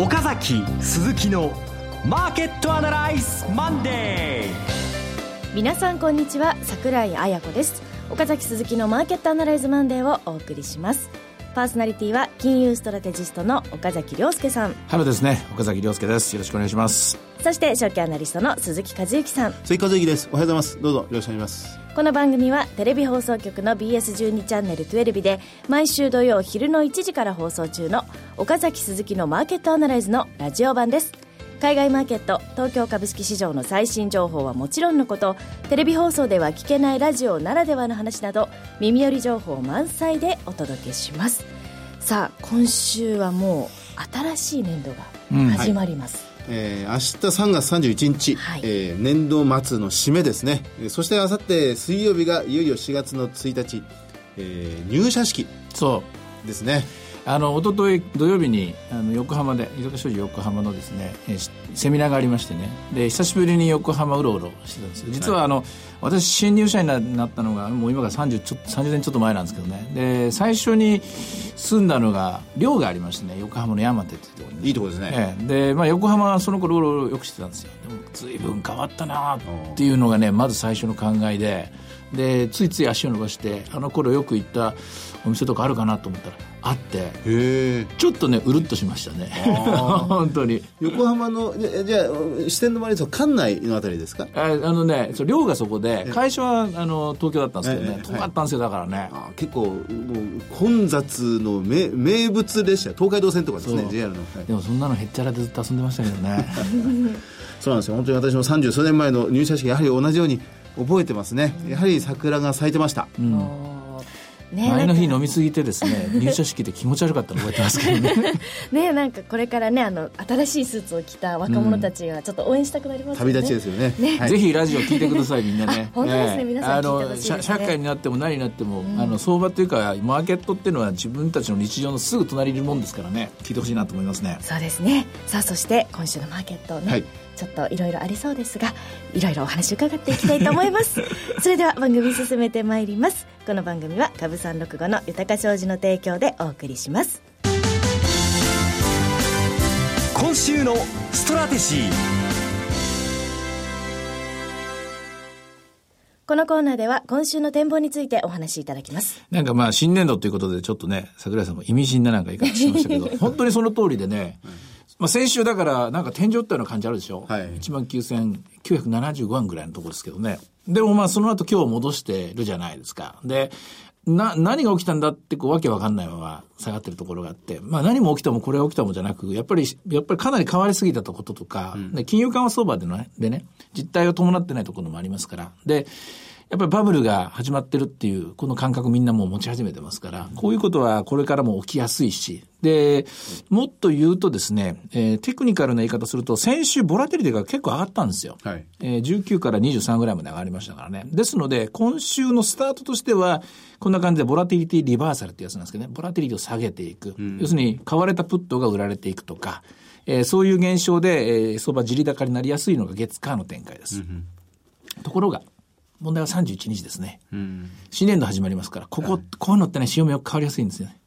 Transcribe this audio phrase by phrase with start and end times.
[0.00, 1.52] 岡崎鈴木の
[2.06, 7.82] マーケットアナライズマンデー皆さんこんにちは桜井彩子です。
[8.08, 11.10] 岡崎鈴木のマーケットアナライズマンデーをお送りします。
[11.58, 14.74] パーソナリティは金融ストラテジストの岡崎亮介さん。
[14.86, 15.44] 春ですね。
[15.52, 16.32] 岡崎亮介です。
[16.36, 17.18] よろしくお願いします。
[17.40, 19.52] そして証券アナリストの鈴木和之さん。
[19.64, 20.28] 鈴木和之です。
[20.30, 20.80] おはようございます。
[20.80, 21.80] どうぞよろしくお願いします。
[21.96, 28.04] この番組はテレビ放送局の BS12 チャンネル12で毎週土曜昼の1時から放送中の
[28.36, 31.27] 岡崎鈴木のマーケットアナライズのラジオ版です
[31.60, 35.36] 海外マーケット東京株式市場の最新情報はもちろんのこと
[35.68, 38.48] テレビ放送では聞けないラジオならではの話など
[38.78, 41.44] 耳寄り情報満載でお届けします。
[41.98, 50.62] さあ今週はもう新しい年度が始まります、うんはい、えー、明日3月31日、はい、えー、年度末の締めですね。
[50.88, 53.82] そしてあさって水曜日がいよいよ4月の1日、
[54.36, 56.04] えー、入社式そ
[56.44, 56.46] う。
[56.46, 56.84] ですね
[57.28, 62.70] あの一昨日土曜日にあの横浜で居酒屋商事横浜のですね、えー、セミナーがありましてね。
[62.94, 65.08] で久しぶりに横浜うろうろしてたんですよ。
[65.12, 65.64] 実はあの、はい、
[66.00, 69.90] 私新入社員になったのがもう今から 30, ちょ30年ちょっと前なんですけどね。
[69.94, 74.66] で最初に住んだのが寮がありましてね横浜の山手っていうところに。
[74.66, 77.70] いいとこですね、えー、で、まあ、横浜はその頃うろうろよくしてたんですよ。
[77.86, 79.40] でも随分変わったなっ
[79.76, 81.70] ていうのがねまず最初の考えで。
[82.12, 84.74] でついつい足を伸ばしてあの頃よく行った
[85.26, 89.30] お店とかあるかなと思ったらあってちょっとねうるっとしましたね。
[90.08, 90.62] 本当に。
[90.80, 94.26] 横浜のじゃあ支店の周り館内のあたりですか？
[94.34, 98.02] ああのねそ寮がそこで会社はあの東京だったんですけどね。
[98.02, 99.10] 遠かったんですよだからね。
[99.36, 99.76] 結構もう
[100.56, 106.46] 混雑の名名物列車東海道線とかですね JR の、はい、でもそんなのへっちゃらでずっと遊んでましたけどね。
[107.60, 107.96] そうなんですよ。
[107.96, 110.40] 本当に私も三十数年前の入社式やはり同じように
[110.78, 111.54] 覚えてますね。
[111.68, 113.77] やはり桜が咲いてました、うん
[114.52, 118.32] ね、前の日飲みすぎてですね 入社式で気持ち悪かったの覚えてますけどね。
[118.72, 123.94] ねなんかこれからねあの新しいスーツを着た若者たちがちょっと応援したくなりますね、旅立ちですよね。
[123.98, 125.90] ね、はい、ぜひラジオ聞いてくださいみんな ね。
[125.94, 133.30] 本当ですね、皆さん聞いてほしい、ね、社会になっても何になっても、うん、あの相場というかマーケットっていうのは自分たちの日常のすぐ隣にいるもんですからね。
[133.42, 134.38] 聞いてほしいなと思いますね。
[134.40, 135.06] そうですね。
[135.26, 137.04] さあそして今週のマーケットね、はい
[137.38, 138.74] ちょっといろいろありそうですが
[139.14, 141.02] いろいろお話伺っていきたいと思います。
[141.40, 143.26] それでは番組進めてまいります。
[143.46, 147.22] この番組は株三六五の豊か商事の提供でお送りします。
[150.14, 150.74] 今週の
[151.12, 152.18] ストラテジー。
[156.26, 159.24] このコーナーでは今週の展望についてお話しいただきます。
[159.30, 164.38] なんかまあ新年度ということでちょっとね、桜井さんも意味深ななんか言い方しましたけど、 本当にその通りでね、
[164.98, 167.24] まあ、先週だから、なんか天井ってような感じあるでしょ？
[167.28, 167.48] はい。
[167.52, 170.38] 1万9975円ぐらいのところですけどね。
[170.66, 173.20] でもまあ、その後今日戻してるじゃないですか。
[173.24, 173.50] で、
[174.06, 183.44] な、何が起きたんだってこうわけわかんないまま下がってるところがあって、まあ何も起きたもこれが起きたもじゃなく、やっぱり、やっぱりかなり変わりすぎたこととか、うん、金融緩和相場でのね、でね、
[183.74, 185.52] 実態を伴ってないところもありますから。
[185.64, 185.86] で、
[186.50, 193.06] やっぱりバブルが始まってるっていう、この感覚みんなもう持ち始めてますから、こういうことはこれからも起きやすいし、で、
[193.50, 198.38] もっと言うとですね、えー、テクニカルな言い方すると、先週ボラテリティが結構上がったんですよ。
[198.42, 201.04] はい、えー、19から23ぐらいまで上がりましたからね。
[201.06, 203.42] ですので、今週のスタートとしては、
[203.78, 207.14] こんな感じでボラテリティリバーサルってやつなんですけどね、ボラテリティを下げていく。
[207.18, 209.62] うん、要するに、買われたプットが売られていくとか、
[210.06, 214.00] えー、そういう現象で、えー、相場地利高になりやすいのが月間の展開です。
[214.00, 214.24] うん、
[215.02, 215.42] ところが、
[216.00, 217.20] 問題は31日ですね。
[217.32, 220.98] うん、新年度始まりますから、ここ、こういうのってね、潮目よく変わりやすいんですよね。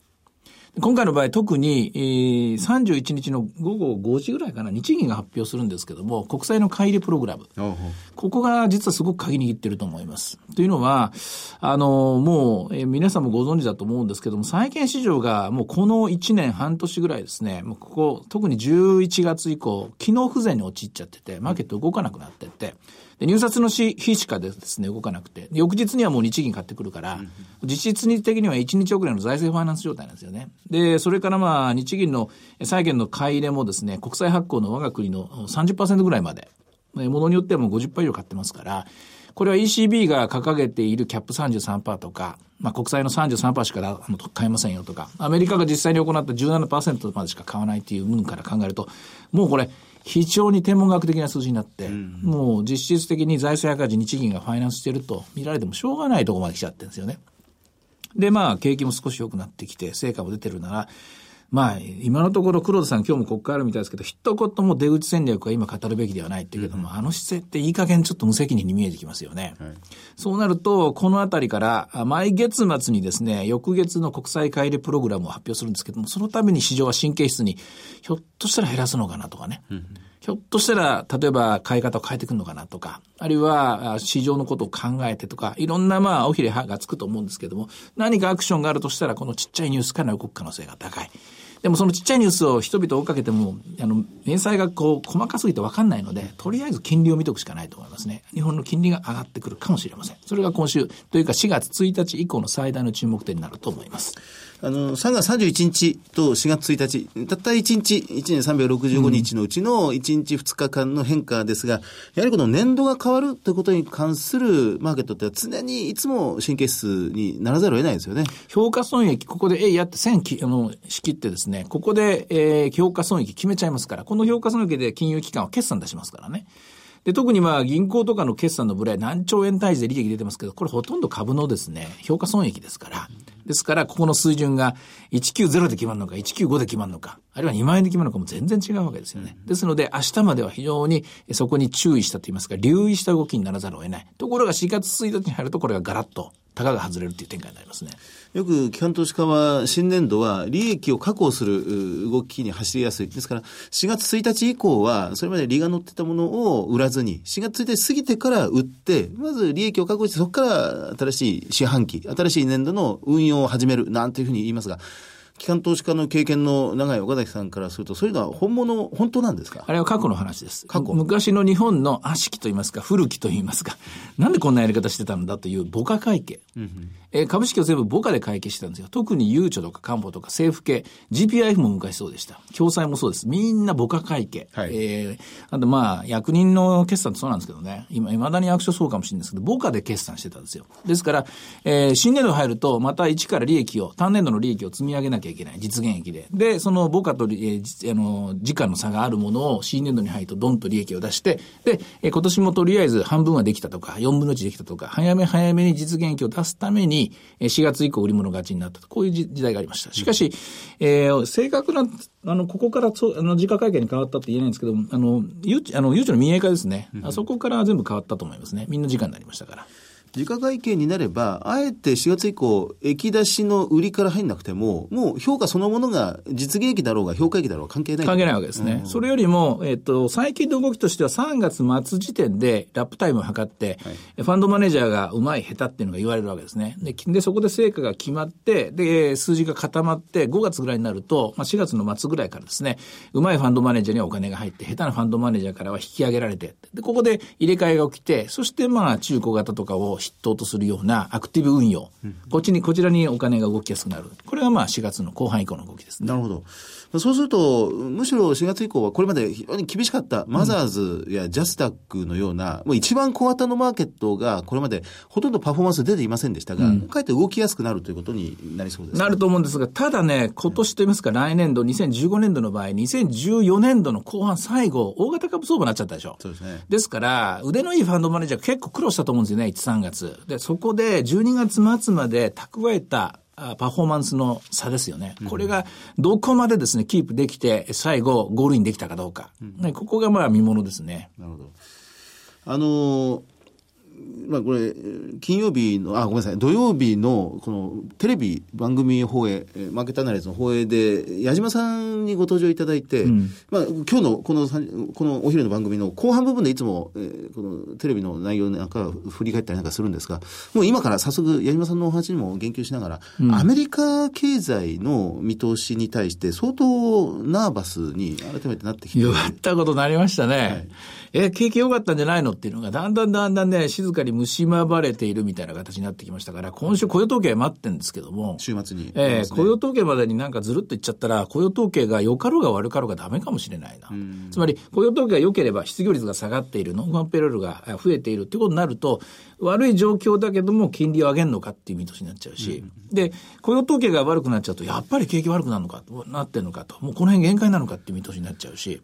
[0.80, 7.50] 今回の場合、特に、えー、31日の午後5時ぐらいかな、日銀が発表するんですけども、国債の買い入れプログラム。
[8.16, 10.40] ここが実はすごく鍵握ってると思います。
[10.56, 11.12] というのは、
[11.60, 22.76] あの、もう、えー、皆さんもご存知だと思うんですけども、債券市場がもうこの1年半年ぐらいですね、もうここ、特に11月以降、機能不全に陥っちゃってて、マーケット動かなくなってって、
[23.22, 27.20] で入札の日しかですね、動かなくて、翌日にはもう日銀買ってくるから、
[27.64, 30.50] 実質的には1日遅れの財政ファイナンス状態なんですよね。
[30.72, 32.32] で、それからまあ、日銀の
[32.64, 36.50] 債券の買い入れもですね、国債発行の我が国の30%ぐらいまで、
[36.96, 38.88] ものによってはもう50%以上買ってますから、
[39.34, 44.02] これは ECB が掲げているキャップ33%とか、まあ、国債の33%しか
[44.34, 48.88] 買えませんよとか、アメリカが実際に行った17%までしか買わないという部分から考えると、
[49.32, 49.70] もうこれ、
[50.04, 57.20] 非常に天文学的な数字になって、うん、もう実質的に財政赤字日銀がファイナンスしてると見られてもしょうがないところまで来ちゃってるんですよね。
[58.16, 60.90] で、まあ、景気も少し良くなってきて、成果も出てるなら、
[61.52, 69.56] まあ、今のところ黒田さん今日も国会あるみたいですけど、一言も出口戦略は今語るべきではないっていうけども、うん、あの姿勢っていい加減ちょっと無責任に見えてきますよね。
[69.60, 69.70] はい、
[70.16, 77.58] そうなると、このあたりから、毎月末にですね、翌月の国債買い入れプログラムを発表するんですけども、そのために市場は神経質に、
[78.02, 79.62] ひょっとしたら減らすのかなとかね。
[79.70, 79.86] うん
[80.22, 91.10] ひょっとしたら、例えば買い方を変えてくるのかなとか、あるいは市場のことを考えてとか、いろんなまあ、おひれがつくと思うんですけども、何かアクションがあるとしたら、このちっちゃいニュースから動く可能性が高い。
[91.62, 98.24] でもそのちっちゃいニュースを人々追っかけても、あの、明細がこう、細かすぎて分かんないので、とりあえず金利を見とくしかないと思いますね。
[98.34, 100.18] 日本の金利が上がってくるかもしれません。
[100.26, 104.16] それが今週、というか4月1日以降の最大の注目点になると思います。
[104.64, 111.82] あの、3月31日と4月1日、たった1日、1年365日のうちの1日2日間の変化ですが、
[112.14, 118.24] やはりこの年度が変わるということに関するマーケットって常にいつも神経質にならざるを得ないですよね。
[118.50, 126.46] 評価損益、ここで、えいやって線き、あの、仕切ってですね、ここで、えー、評価損益決めちゃいますから、この評価損益で金融機関は決算出しますからね。
[127.04, 133.08] で、特にまあ銀行とかの決算のブレ何兆円単位で利益出てますけど、これほとんど株のですね、評価損益ですから。
[133.46, 134.76] ですから、ここの水準が
[135.12, 139.38] 190で決まるのか、195で決まるのか、あるいは2万円で決まるのかも全然違うわけですよね。
[139.46, 144.08] ですので、明日までは非常にそこに注意したと言いますか、留意した動きにならざるを得ない。
[144.18, 147.92] ところが4月1日に入ると、これがガラッと、たかが外れるという展開になりますね。
[148.34, 153.10] よく基本投資家は新年度は利益を確保する動きに走りやすい。
[153.10, 164.80] ですから、4月1日以降は、それまで利が乗ってたものを売らずに、4月1日過ぎてから売って、まず利益を確保して、そこから新しい四半期、新しい年度の運用を始める、なんていうふうに言いますが、
[165.42, 169.64] 機関投資家の経験の長い岡崎さんからすると、そういうのは本物、本当なんですか？
[169.66, 170.68] あれは過去の話です。
[170.68, 170.94] 過去。
[170.94, 173.76] 昔の日本の悪しきと言いますか、古きと言いますか、
[174.20, 176.42] なんでこんなやり方してたんだという母価会計。
[176.56, 178.88] うんうんえー、株式を全部母価で会計してたんですよ。
[178.90, 182.40] 特にゆうちょとか官報とか政府系、GPIF も昔そうでした。
[182.56, 183.28] 共済もそうです。
[183.28, 184.48] みんな母価会計。
[184.54, 185.20] はい、えー、
[185.50, 187.86] あとまあ、役人の決算ってそうなんですけどね。
[187.90, 190.66] 今、未だに役所そうかもしれないですけど、母価で決算してたんですよ。
[190.86, 191.26] ですから、
[191.64, 195.60] えー、新年度入ると、また一から利益を、単年度の利益を積み上げなきゃいけない。
[195.60, 196.28] 実現益で。
[196.32, 207.01] で、その母価と、えー、あの、時間の差があるものを新年度に入るとドンと利益を出して、で、えー、今年もとりあえず半分はできたとか、4分の1できたとか、早め早めに実現益を出すために、
[207.40, 208.88] 4月以降売り物勝ちになったと。
[208.88, 209.94] こういう時代がありました。
[209.94, 210.32] しかし、
[210.80, 211.86] えー、正確な、
[212.26, 216.90] あの、ここからそ、あの、時価会計に変わったって言えないんですけどあの、ゆうち、あの、ゆうちの民営化ですね。
[217.04, 218.66] あそこから全部変わったと思いますね。
[218.70, 219.68] みんな時間になりましたから。
[220.14, 228.06] 時価会計になれば、あえて4月以降、液出しの売りから入んなくても、もう評価そのものが実現益だろうが評価益だろうが関係ない。
[228.06, 228.82] 関係ないわけですね。
[228.84, 236.76] うん、それよりも、えっ、と、最近の動きとしては3月末時点でラップタイムを測って、はい、ファンドマネージャーがうまい下手っていうのが言われるわけですね。
[236.80, 242.78] で、でそこで成果が決まって、で、数字が固まって、5月ぐらいになると、まあ、4月の末ぐらいからですね、
[243.14, 251.90] うまいファンドマネージャーにはお金が入って、下手なファンドマネージャーからは引き上げられて、で、ここで入れ替えが起きて、そしてまあ、中古型とかを筆頭とするようなアクティブ運用、
[252.30, 254.12] こっちに、こちらにお金が動きやすくなる。
[254.26, 256.08] これがまあ4月の後半以降の動きですね。
[256.08, 256.44] なるほど。
[257.00, 276.18] そうすると、むしろ4月以降はこれまで非常に厳しかったマザーズやジャスタックのような、もう一番小型のマーケットがこれまでほとんどパフォーマンス出ていませんでしたが、うん、かえって動きやすくなるということになりそうですなると思うんですが、ただね、今年といいますか、来年度、2015年度の場合、2014年度の後半最後、大型株相場になっちゃったでしょ。
[276.20, 276.60] そうですね。
[276.68, 280.20] ですから、腕のいいファンドマネージャー結構苦労したと思うんですよね、1、3月。
[280.28, 283.21] で、そこで12月末まで蓄えた
[283.58, 285.16] パフォーマンスの差ですよね。
[285.30, 285.66] これが
[285.98, 289.32] どこまでですね、キープできて、最後、ゴールインできたかどうか。
[289.58, 291.10] ね、ここがまあ見ものですね。
[291.18, 291.52] なるほど。
[292.46, 293.22] あのー
[294.28, 294.74] まあ、これ、
[295.20, 310.22] 金曜日の、あ、ごめんなさい、土曜日の、この、テレビ番組放映、マーケットアナリズの放映で、矢島さんにご登場いただいて、うん、まあ、今日の、この、このお昼の番組の後半部分でいつも、えー、このテレビの内容なんか振り返ったりなんかするんですが、
[310.54, 319.00] もう今から早速、矢島さんのお話にも言及しながら、うん、アメリカ経済の見通しに対して、相当ナーバスに改めてなってきて。
[319.00, 320.36] 弱ったことなりましたね。
[320.36, 320.68] はい
[321.14, 328.38] え、景気良かったんじゃないのっていうのが、だんだんだんだんね、静かに蝕まれているみたいな形になってきましたから、今週雇用統計待ってるんですけども。
[328.40, 333.90] 週末に、えー、雇用統計までになんかずるっといっちゃったら、雇用統計が良かろうが悪かろうがダメかもしれないな。
[334.32, 339.02] つまり、雇用統計が良ければ失業率が下がっている、ノンファンペロールが増えているってことになると、
[339.42, 348.82] 悪い状況だけども金利を上げるのかっていう見通しになっちゃうし、うん、で、雇用統計が悪くなっちゃうと、やっぱり景気悪くなるのか、なってるのかと、もうこの辺限界なのかっていう見通しになっちゃうし、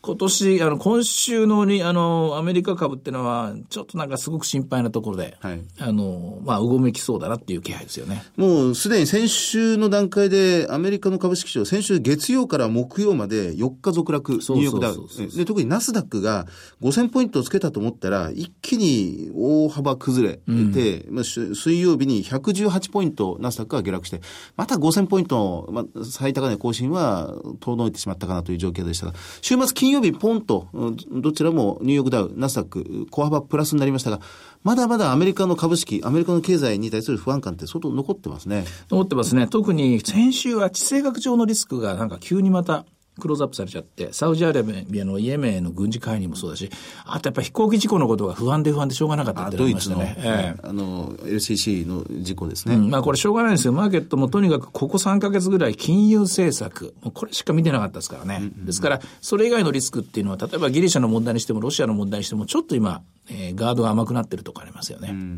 [0.00, 8.22] 今年、あの、今週のに、あの、アメリカ株っていうのは、ちょっとなんかすごく心配なところで、はい、あの、まあ、うごめきそうだなっていう気配ですよね。
[8.36, 16.46] もうすでに先週の段階で、アメリカの株式市場、先週月曜から木曜まで4日続落、ニューヨークダウで、特にナスダックが
[16.82, 24.20] 5000ポイントをつけたと思ったら、一気に大幅崩れて、うん、まあ、水曜日に118ポイント、ナスダックが下落して、
[24.56, 30.68] また5000ポイント、まあ、最高値更新は遠のいてしまったかなという状況でしたが、週末金曜日ポンと、
[31.10, 34.20] どちらもニューヨークダウ、ナスダック、小幅プラスになりましたが、
[34.62, 38.64] まだまだアメリカの株式、アメリカの経済に対する不安感って相当残ってますね。
[38.90, 39.46] 残ってますね。
[39.46, 42.84] 特に先週は地政学上のリスクがなんか急にまた
[43.20, 46.70] クローズアップされちゃって、サウジアラビアのイエメンの軍事介入もそうだし、
[47.04, 50.16] あとやっぱり飛行機事故のことが不安で不安でしょうがなかったって言いましたね。
[50.18, 52.74] ええ、あの、LCC の事故ですね。
[52.74, 53.72] うん、まあこれしょうがないんですよ。
[53.72, 58.50] マーケットもとにかくここ3か月ぐらい金融政策、これしか見てなかったですからね。
[58.56, 65.08] ですから、それ以外のリスクっていうのは、例えばギリシャの問題にしてもロシアの問題にしても、ちょっと今、えー、ガードが甘くなってるとかありますよね。
[65.10, 65.36] うん、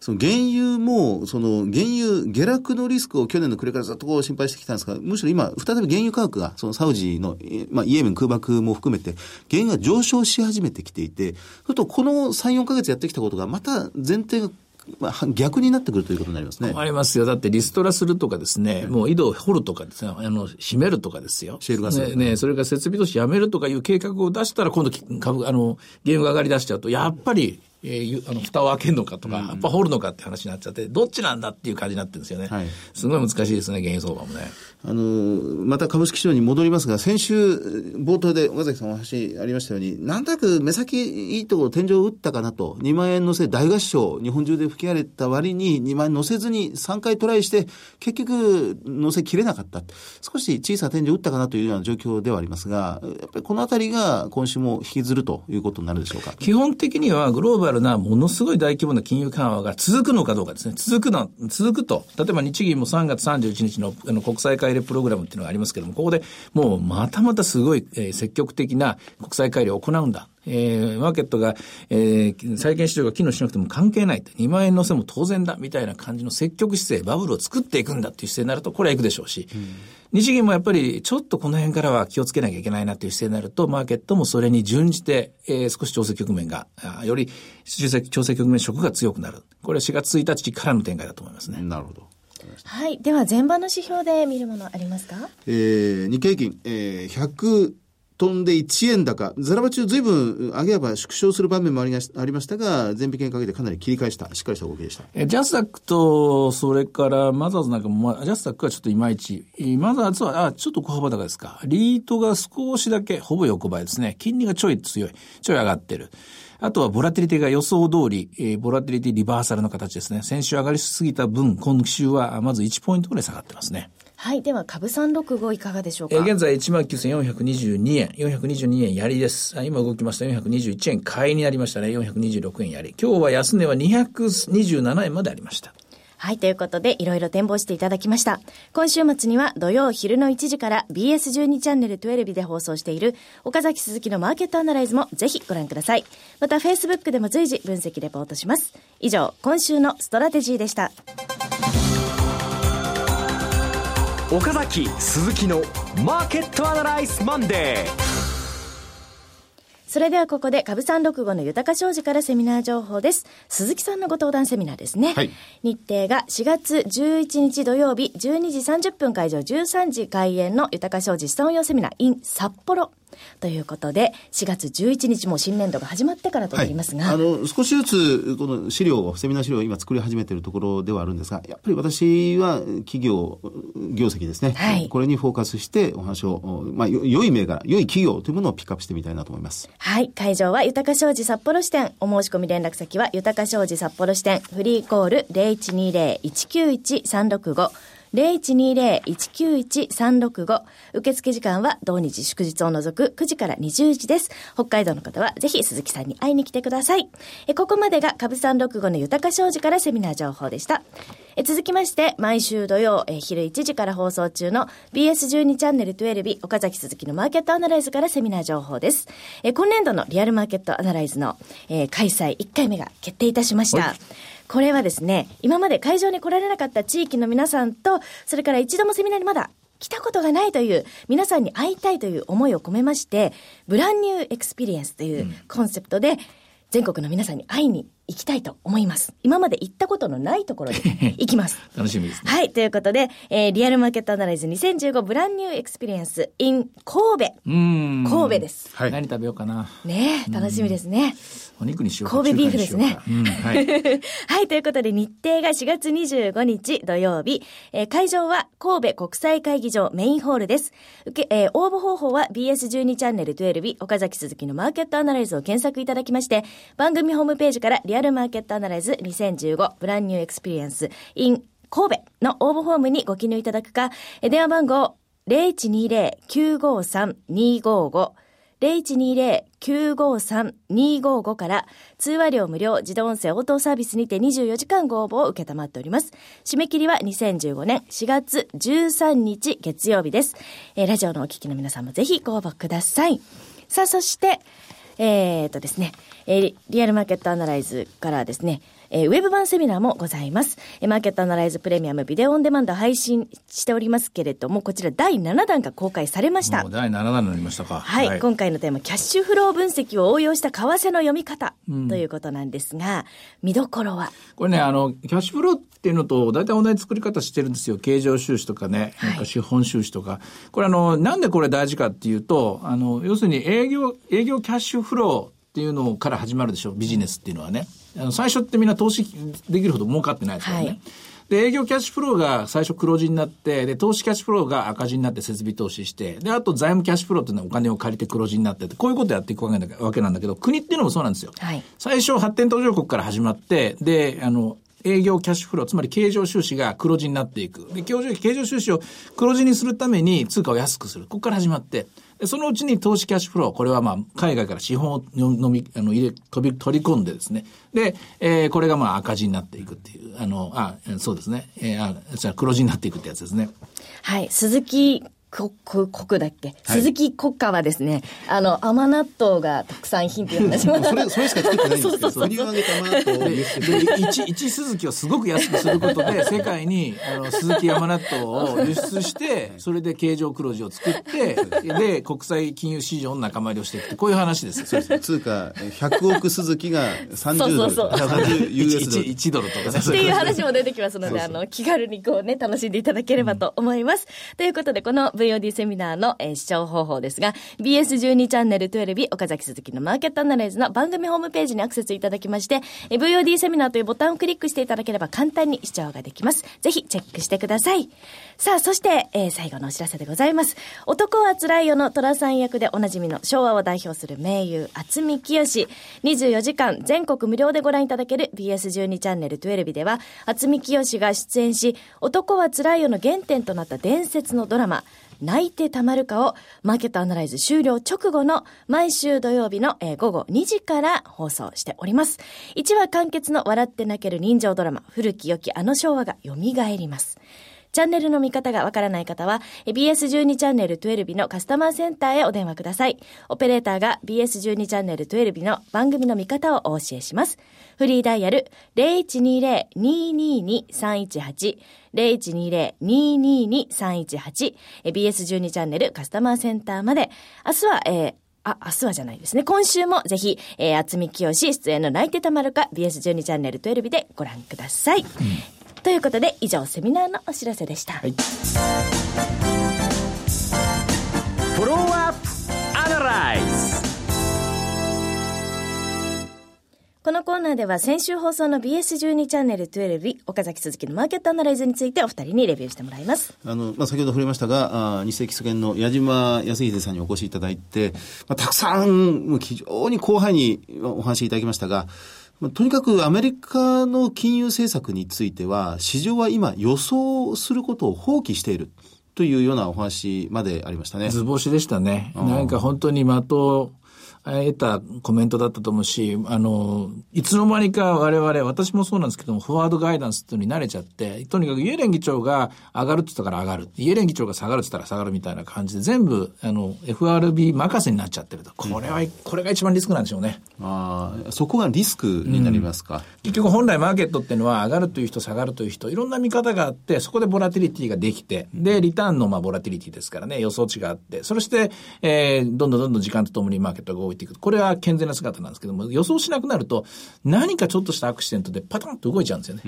[0.00, 7.36] その原油も、その原油下落のリスクを去年の暮れからずっとこう心配してきたんですが、むしろ今、再び原油価格が、そのサウジの、
[7.70, 9.14] まあ、イエメン空爆も含めて、
[9.50, 14.50] 原油が上昇し始めてきていて、それとこの3、4か月やってきたことが、また前提が
[14.98, 16.72] まあ、逆になってくるということになりますね。
[16.74, 17.24] ありますよ。
[17.24, 21.58] だってリストラするとかですね、もう井戸を掘るとかですね、あの、閉めるとかですよ。
[21.60, 22.00] シェールガス。
[22.00, 32.46] ね、ね、それから設備投資やめるとかいう計画を出したら、今度株、あの、原油が上がり出しちゃうと、やっぱり、えー、あの蓋を開けるのかとか、やっぱ掘るのかって話になっちゃって、どっちなんだっていう感じになってるんですよね。
[32.46, 34.50] はい、すごい難しいですね、原油相場もね。
[34.84, 37.54] あの、また株式市場に戻りますが、先週、
[37.96, 47.66] 冒頭で岡崎さんお話ありましたように、なんとなく目先いいところ天井を打ったかなと、2万円乗せ大合唱、日本中で吹き荒れた割に2万円乗せずに3回トライして、
[48.00, 49.82] 結局乗せきれなかった。
[50.20, 56.32] 少し小さな天井を打ったかなというような状況ではありますが、やっぱりこのあたりが今週も引きずるということになるでしょうか？
[56.38, 60.74] 基本的にはグローバルなものすごい大規模な金融緩和が続くのかどうかですね。
[60.76, 62.04] 続くの、続くと。
[62.18, 70.28] 例えば日銀も3月31日のあの国債買い入れプログラムっていうのがありますけども、ここでもうまたまたすごい、えー、積極的な国債改良を行うんだ。
[70.46, 71.54] えー、マーケットが、
[71.88, 74.22] えー、債券市場が機能しなくても関係ない。
[74.22, 79.74] 2万円のせも当然だ、みたいな感じの積極姿勢、バブルを作っていくんだっていう姿勢になると、これはいくでしょうし、うん、
[80.12, 86.66] 日銀もやっぱりちょっとこの辺からは気をつけなきゃいけないなっていう姿勢になると、マーケットもそれに準じて、えー、少し調整局面が、
[87.04, 87.30] より
[87.64, 89.42] 調整調整局面色が強くなる。
[89.62, 91.62] これは4月1日からの展開だと思いますね。
[91.62, 92.02] なるほど。
[92.64, 92.98] はい。
[93.00, 95.30] では、前場の指標で見るものありますか？
[95.46, 97.72] えー、日経平均、えー、100、
[98.22, 99.34] 飛んで1円高。
[99.36, 101.90] ザラバ中ずいぶん上げ幅縮小する場面もあり
[102.30, 105.02] ましたが、全引けにかけてかなり切り返した、しっかりした動きでした。
[105.12, 109.48] えジャスダックと、それからマザーズなんかも、ジャスダックはちょっといまいち。
[109.76, 111.60] マザーズは、あ、ちょっと小幅高ですか。
[111.64, 114.14] リートが少しだけ、ほぼ横ばいですね。
[114.20, 115.10] 金利がちょい強い。
[115.40, 116.12] ちょい上がってる。
[116.64, 120.22] あとはボラティリティが予想通り、えー、ボラティリティリバーサルの形ですね。
[120.22, 123.90] 先週上がりすぎた分、今週はまず1ポイントぐらい下がってますね。
[124.14, 124.42] はい。
[124.42, 126.14] では、株365いかがでしょうか？
[126.14, 129.56] えー、現在19,422円、422円やりです。
[129.64, 130.24] 今動きました。
[130.24, 131.88] 421円買いになりましたね。
[131.88, 132.94] 426円やり。
[132.96, 135.74] 今日は安値は227円までありました。
[136.22, 136.38] はい。
[136.38, 138.38] ということで、いろいろ展望していただきました。
[138.72, 146.04] 今週末には土曜昼の1時から BS12 チャンネル12で放送している岡崎鈴木のマーケットアナライズもぜひご覧ください。
[146.38, 148.72] また、Facebook でも随時分析レポートします。
[149.00, 150.92] 以上、今週のストラテジーでした。
[154.30, 155.60] 岡崎鈴木の
[156.04, 158.11] マーケットアナライズマンデー
[159.92, 163.26] それではここで株三六五の豊か商事からセミナー情報です。
[163.50, 165.12] 鈴木さんのご登壇セミナーですね。
[165.12, 165.28] はい、
[165.62, 172.90] 日程が4月11日土曜日12時30分会場13時開演の豊か商事資産運用セミナー in 札幌。
[173.40, 183.40] ということで、4月11日も新年度が始まってからとなりますが、はい、あの少しずつこの資料を、セミナー資料を今作り始めているところではあるんですが、やっぱり私は企業
[183.94, 189.68] 業績ですね、はい、これにフォーカスしてお話を、まあ、良い銘柄、良い企業というものをピックアップしてみたいなと思います。
[189.78, 197.70] はい、会場は豊か商事札幌支店、お申し込み連絡先は豊か商事札幌支店、フリーコール0120-191-365
[198.14, 200.62] 0120-191-365。
[200.94, 204.30] 受付時間は同日祝日を除く9時から20時です。
[204.54, 207.08] 北海道の方はぜひ鈴木さんに会いに来てください。
[207.46, 210.82] えここまでが株三六五の豊か商事からセミナー情報でした。
[211.36, 219.08] え続きまして、毎週土曜え昼1時から放送中の BS12 チャンネル12岡崎鈴木のマーケットアナライズからセミナー情報です。
[219.42, 223.94] え今年度のリアルマーケットアナライズの、えー、開催1回目が決定いたしました。
[224.48, 233.32] これはですね、今まで会場に来られなかった地域の皆さんと、それから一度もセミナーにまだ来たことがないという、皆さんに会いたいという思いを込めまして、
[233.66, 236.18] brand new experience というコンセプトで、
[236.70, 239.14] 全国の皆さんに会いに行きたいと思います。
[239.22, 240.78] 今まで行ったことのないところで
[241.18, 241.58] 行きます。
[241.76, 242.30] 楽しみですね。
[242.30, 242.52] はい。
[242.52, 247.34] ということで、えー、リアルマーケットアナライズ2015ブランニューエクスペリエンス in 神戸。
[247.46, 248.06] うん。
[248.08, 248.70] 神戸です。
[248.74, 248.90] はい。
[248.90, 249.68] 何食べようかな。
[249.84, 251.14] ね楽しみですね。
[251.60, 252.98] お肉にしよう神戸ビーフですね。
[253.08, 253.66] うん、はい。
[254.26, 254.48] はい。
[254.48, 257.42] ということで、日程が4月25日土曜日、
[257.72, 260.72] えー、会場は神戸国際会議場メインホールです。
[261.06, 266.44] 受け、えー、応募方法は BS12 チャンネル12日、岡崎鈴木のマーケットアナライズを検索いただきまして、
[266.76, 273.90] 番組ホームページからリリアルマーケットアナライズ2015ブランニューエクスペリエンス in 神戸の応募フォームにご記入いただくか、
[274.22, 274.96] 電話番号
[275.28, 278.12] 0120-953-255
[278.62, 281.66] 0120-953-255から
[281.98, 286.14] 通話料無料自動音声応答サービスにて24時間ご応募を受けたまっております。
[286.46, 290.34] 締め切りは2015年4月13日月曜日です。
[290.76, 293.20] え、ラジオのお聞きの皆さんもぜひご応募ください。
[293.68, 294.40] さあ、そして、
[294.98, 295.92] えー、っとですね、
[296.26, 298.60] えー、リアルマーケットアナライズからですね、
[298.94, 300.58] えー、ウェブ版セミナーもございます。
[300.82, 306.62] えー、マーケットアナライズプレミアムビデオオンデマンド配信しておりますけれども、こちら第7弾が公開されました。
[306.68, 307.80] 第7弾になりましたか。
[307.80, 308.08] はい。
[308.08, 311.54] はい、今回のテーマ、キャッシュフロー分析を応用した為替の読み方、
[311.88, 313.06] ということなんですが、
[313.42, 314.12] 見どころは？
[314.36, 317.78] これね、あの、キャッシュフローっていうのと、大体同じ作り方してるんですよ。
[317.78, 320.20] 経常収支とかね、なんか資本収支とか。
[320.50, 327.68] これあの、なんでこれ大事かっていうと、あの、要するに営業、営業キャッシュフロー、っていうのから始まるでしょう、ビジネスっていうのはね。
[327.94, 329.04] あの最初ってみんな投資
[329.50, 330.66] できるほど儲かってないですからね。
[330.66, 330.80] はい
[331.28, 339.50] で、営業キャッシュフローが最初黒字になって、で、投資キャッシュフローが赤字になって設備投資して、で、あと財務キャッシュフローっていうのはお金を借りて黒字になってて、こういうことやっていくわ
[339.92, 341.32] けなんだけど、国っていうのもそうなんですよ。
[341.38, 347.72] はい、最初発展途上国から始まって、で、あの、営業キャッシュフロー、つまり経常収支が黒字になっていく。
[347.74, 348.80] で、経常収支を
[349.16, 351.04] 黒字にするために通貨を安くする。
[351.04, 351.86] ここから始まって、
[352.24, 357.44] そのうちに投資キャッシュフロー、これはまあ、海外から資本を飲み、あの、入れ、飛び、取り込んでですね。
[357.74, 361.50] で、えー、これがまあ赤字になっていくっていう、あの、あ、そうですね。
[361.56, 363.50] えー、あ、じゃ黒字になっていくってやつですね。
[364.02, 364.28] はい。
[364.30, 365.50] 鈴木国、
[365.90, 370.68] 国だっけ、はい、鈴木国家はですね、あの、甘納豆がたくさんヒント話。
[370.68, 373.42] も それ、それしか作ってないんですけど、そうそうそう上げた甘納豆で、
[374.08, 387.56] 一、一鈴木をすごく安くすることで、 世界に、あの、鈴木甘納豆を輸出して、それで経常黒字を作って、で、国際金融市場の仲間入りをしていくこういう話ですそうです通貨100億鈴木が30ドル。
[387.56, 388.08] そうそうそう。
[388.08, 389.04] 30 US ドル。
[389.04, 389.70] 1, ドルとか。
[389.70, 389.78] ね。
[389.78, 394.06] っていう話も出てきますので、あの、気軽にこうね、楽しんでいただければと思います。
[394.32, 406.44] うん、ということで、この VOD セミナーの、えー、視聴方法ですが、BS12 チャンネル12岡崎鈴木のマーケットアナライズの番組ホームページにアクセスいただきまして、えー、VOD セミナーというボタンをクリックしていただければ簡単に視聴ができます。
[406.60, 407.88] ぜひチェックしてください。
[408.36, 410.56] さあ、そして、えー、最後のお知らせでございます。
[410.86, 415.42] 男は辛いよの虎さん役でおなじみの昭和を代表する名優、厚見清。
[415.42, 424.84] 24時間全国無料でご覧いただける BS12 チャンネル12では、厚見清が出演し、男は辛いよの原点となった伝説のドラマ、
[425.20, 432.18] 泣いてたまるかをマーケットアナライズ終了直後の毎週土曜日の、午後2時から放送しております。
[432.56, 437.18] 1話完結の笑って泣ける人情ドラマ、古き良きあの昭和が蘇ります。
[437.72, 442.98] チャンネルの見方がわからない方は、BS12 チャンネル12のカスタマーセンターへお電話ください。
[443.30, 447.38] オペレーターが BS12 チャンネル12の番組の見方をお教えします。
[447.78, 448.44] フリーダイヤル
[448.76, 451.56] 0120-222-318
[451.94, 454.54] 0120-222-318
[454.84, 457.08] BS12 チャンネルカスタマーセンターまで、
[457.46, 459.44] 明日は、えーあ、明日はじゃないですね。
[459.44, 465.00] 今週もぜひ、えー、厚み清出演の泣いてたまるか BS12 チャンネル12でご覧ください。
[465.00, 465.06] うん
[465.82, 472.28] ということで以上セミナーのお知らせでした、はい、フォローアップ
[472.78, 473.92] アナライズ
[477.04, 483.36] このコーナーでは先週放送の BS12 チャンネル12岡崎鈴木のマーケットアナライズについてお二人にレビューしてもらいます。
[483.44, 487.90] あの、まあ、先ほど触れましたがあ日赤基礎の矢島康秀さんにお越しいただいて、
[488.28, 491.88] まあ、たくさん非常に広範にお話しいただきましたが
[492.50, 498.70] とにかくアメリカの金融政策については、市場は今予想することを放棄している
[499.14, 501.10] というようなお話までありましたね。
[501.10, 502.12] 図星でしたね。
[502.16, 503.70] なんか本当に的を
[504.24, 513.68] 得たコメントだったと思うし、あの、いつの間にか我々、私もそうなんですけども、フォワードガイダンスっていうのに慣れちゃって、とにかくイエレン議長が上がるって言ったから上がる。
[513.76, 518.52] イエレン議長が下がるって言ったら下がるみたいな感じで、全部、あの、FRB 任せになっちゃってると。
[518.56, 520.40] これは、うん、これが一番リスクなんでしょうね。
[520.60, 534.38] ああ、そこがリスクになりますか、うん、結局本来マーケットっていうのは上がるという人、下がるという人、いろんな見方があって、そこでボラティリティができて、で、リターンのまあボラティリティですからね、予想値があって、そして、えー、どんどんどんどん時間とともにマーケットが動いていく。
[534.38, 536.84] これは健全な姿なんですけども、予想しなくなると、
[537.24, 539.62] 何かちょっとしたアクシデントでパタンと動いちゃうんですよね。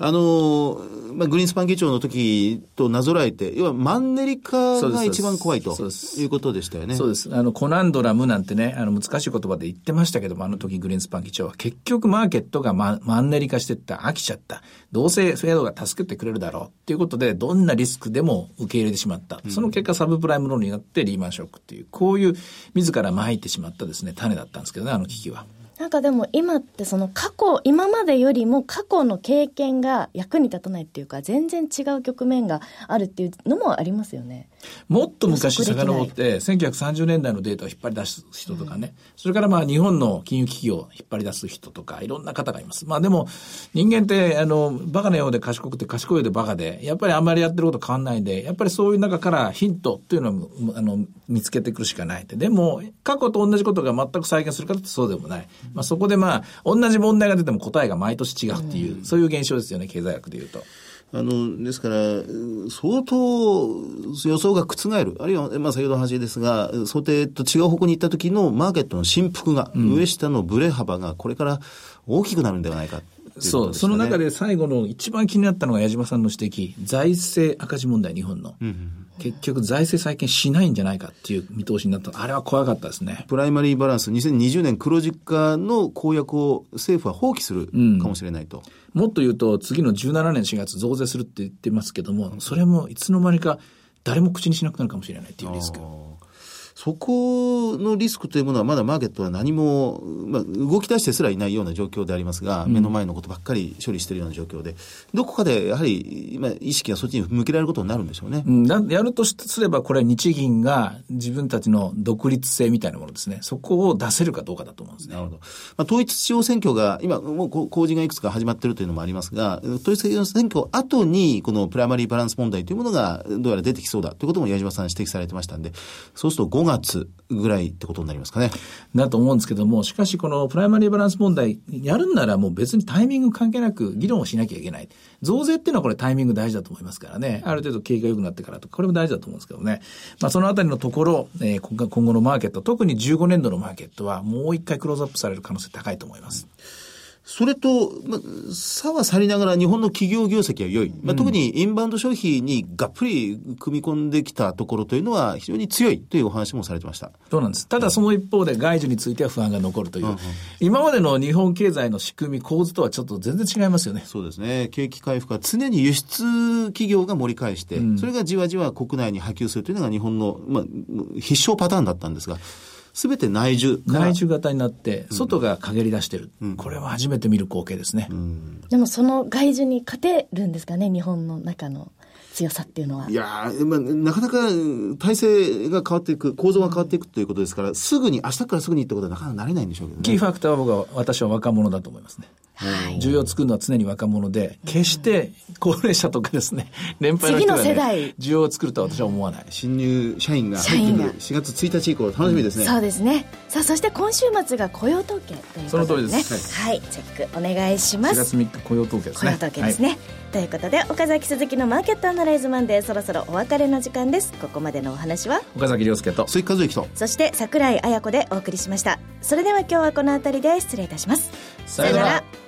[0.00, 0.80] うんあの、
[1.12, 5.76] まあ、グリーンスパン議長の時となぞらえて、要はマンネリ化が一番怖いと
[6.18, 6.94] いうことでしたよね。
[6.94, 7.34] そうです。
[7.34, 14.62] あの、コナンドラムなんてね、あの、難しい言葉で言ってましたけども、あの時グリーンスパン議長は結局マーケットがママンネリ化してった飽きちゃった。
[14.92, 19.40] どうせフェードが助けてくれるだろうっていうことで、どんなリスクでも受け入れてしまった。
[19.48, 22.34] その結果、サブプライムローンになってリーマンショックっていう、こういう
[22.74, 25.44] 自ら撒いてしまったですね、種だったんですけどね、あの危機は。
[25.78, 34.48] なんかでも今ってその過去、今までよりも過去の経験が役に立たないっていうか、全然違う局面があるっていうのもありますよね。
[34.88, 42.86] もっと昔遡って、1930年代のデータを引っ張り出す人とかね、うん、それからまあ日本の金融危機を引っ張り出す人とか、いろんな方がいます。
[42.86, 43.28] まあでも、
[43.74, 55.48] 人間って、あの、バカなようで賢くて賢いようでバカで、やっぱりあんまりやってること変わんないんで、やっぱりそういう中からヒントっていうのを、あの、見つけてくるしかないでも、過去と同じことが全く再現するかってそうでもない。
[55.72, 60.62] まあそこでまあ、同じ問題が出ても答えが毎年違うっていう、うん、そういう現象ですよね、経済学でいうと。
[61.10, 61.94] あの、ですから、
[62.70, 65.16] 相当予想が覆る。
[65.20, 71.60] あるいは、まあ先ほどの話ですが、想定と違う方向に行った時のマーケットの振幅が、うん、上下のブレ幅がこれから
[72.06, 73.00] 大きくなるんではないか。
[73.38, 78.54] そう、その中で最後の一番気になったのが矢島さんの指摘、財政赤字問題、日本の。
[78.60, 82.12] うんうん結局財政再建しないんじゃないかっていう見通しになった。
[82.22, 83.24] あれは怖かったですね。
[83.28, 87.66] プライマリーバランス、2020年黒字化の公約を政府は放棄する
[88.00, 88.62] かもしれないと。
[88.94, 93.58] うん、もっと言うと、次の17年4月増税するって言ってますけども、それもいつの間にか
[94.04, 95.80] 誰も口にしなくなるかもしれないっていうリスク。
[96.80, 104.76] そこのリスクというものはまだマーケットは何も、まあ、動き出してすらいないような状況でありますが、目の前のことばっかり処理しているような状況で、
[105.12, 108.44] どこかでやはり今意識がそっちに向けられることになるんでしょうね。
[108.46, 113.40] うん、やるとすれば、これは日銀が自分たちの独立性みたいなものですね。
[113.42, 115.16] そこを出せるかどうかだと思うんですね。
[115.16, 115.40] なるほど。
[115.78, 125.72] まあ、統一地方選挙が、今、もう公示がいくつか始まっているというのもありますが、統一地方選挙後に、このプライマリーバランス問題というものがどうやら出てきそうだということも矢島さん指摘されてましたんで、
[126.14, 128.50] そうすると5月ぐぐらいってことになりますかね。
[128.94, 134.88] だと思うんですけども、しかしこのプライマリーバランス問題、やるんならもう別にタイミング関係なく議論をしなきゃいけない。
[135.20, 137.42] 増税っていうのはこれタイミング大事だと思いますからね。
[137.44, 139.80] ある程度景気が良くなってからとか、これも大事だと思うんですけどね。
[140.20, 146.46] まあそのあたりのところ、えー、今後のマーケット、特に15年度のマーケットはもう一回クローズアップされる可能性高いと思います。
[146.82, 146.87] うん
[147.30, 148.20] それと、まあ、
[148.54, 150.94] 差はさりながら日本の企業業績は良い。
[151.02, 157.12] まあ、特にインバウンド消費にがっぷり組み込んできたところというのは非常に強いというお話もされてました。
[157.30, 157.68] そうなんです。
[157.68, 160.18] ただその一方で外需については不安が残るという、うんうん、
[160.60, 164.04] 今までの日本経済の仕組み、構図とはちょっと全然違いますよね。
[164.06, 164.68] そうですね。
[164.72, 170.64] 景気回復は常に輸出企業が盛り返して、うん、それがじわじわ国内に波及するというのが日本の、まあ、
[171.20, 172.38] 必勝パターンだったんですが、
[172.98, 173.80] すべて内需。
[173.86, 178.08] 内需型になって、外が陰り出してる、うん、これは初めて見る光景ですね。
[178.10, 181.92] うん、でもその外需に勝てるんですかね、日本の中の。
[182.34, 183.10] 強さっていうのは。
[183.10, 184.48] いやまあ、なかなか
[184.98, 190.02] 体制が変わっていく、構造が変わっていくということですから、すぐに、明日からすぐにってことはなかなかなれないんでしょうけどね。
[190.04, 192.28] キーファクターは僕は、私は若者だと思いますね。
[192.58, 199.46] はい、需要を作るのは常に若者で、決して高齢者とかですね、年配の人が、ね、需要を作るとは私は思わない。
[199.50, 203.26] 新入社員が入ってくる4月1日以降、楽しみですね、うん、そうですね。
[203.48, 206.60] さあ、そして今週末が雇用統計ということで、ね、その通りです。
[206.60, 208.20] はい、チェックお願いします。
[208.20, 209.30] 4月3日雇用統計ですね。
[209.30, 209.88] 雇用統計ですね。
[209.90, 209.98] はい、
[210.32, 214.32] ということで、岡崎鈴木のマーケットアナライズマンデー、そろそろお別れの時間です。
[214.32, 218.98] ここまでのお話は、岡崎亮介と、鈴木和之と、そして櫻井彩子でお送りしました。
[219.22, 221.30] それでは今日はこの辺りで失礼いたします。
[221.66, 222.47] さよなら。